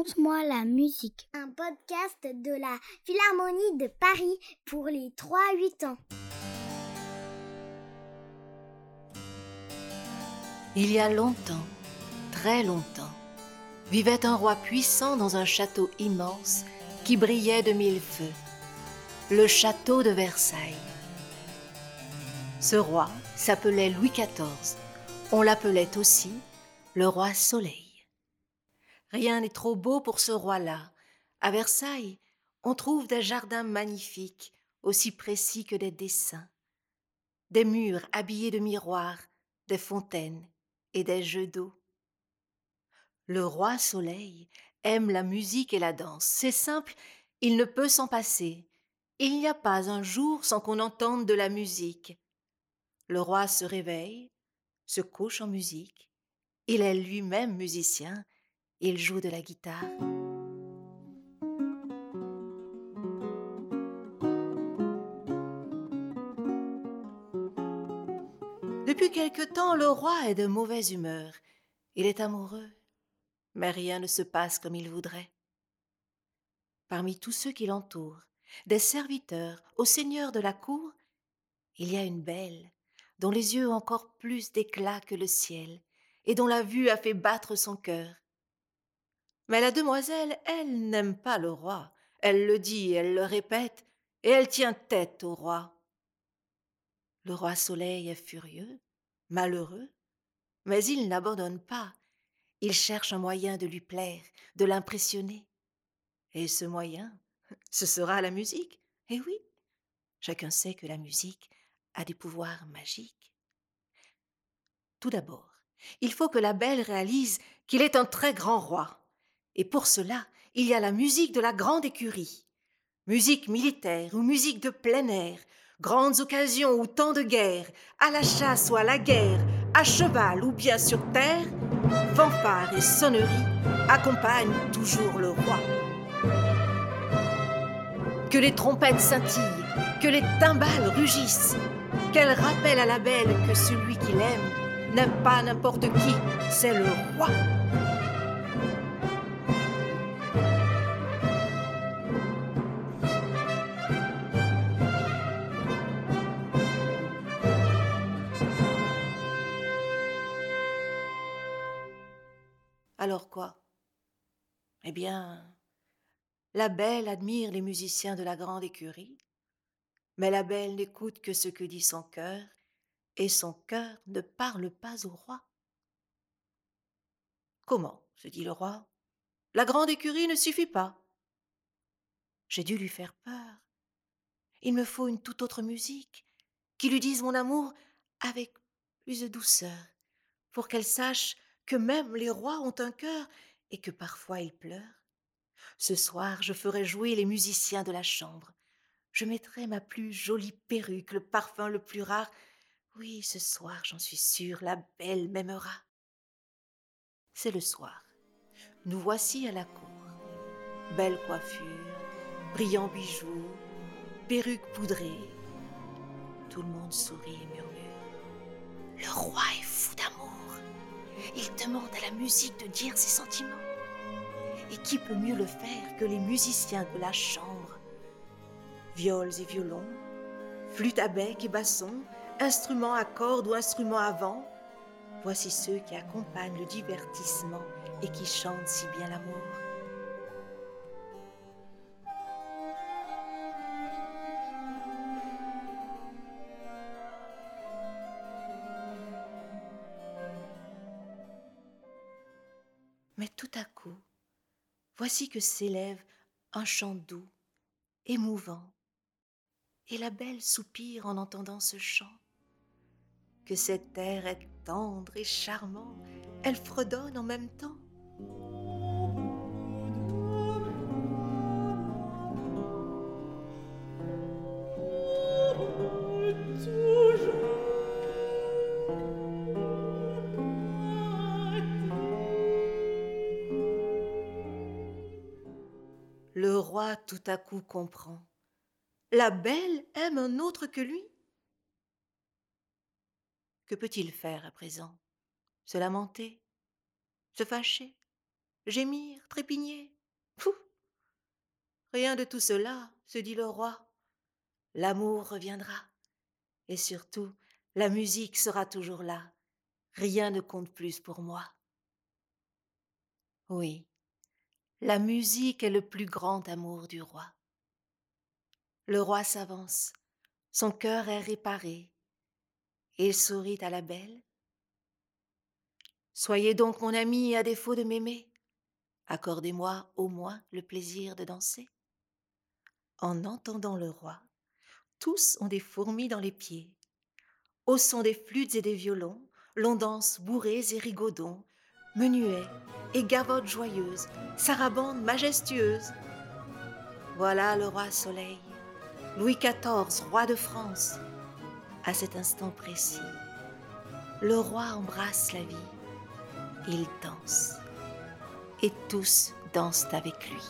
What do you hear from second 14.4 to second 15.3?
puissant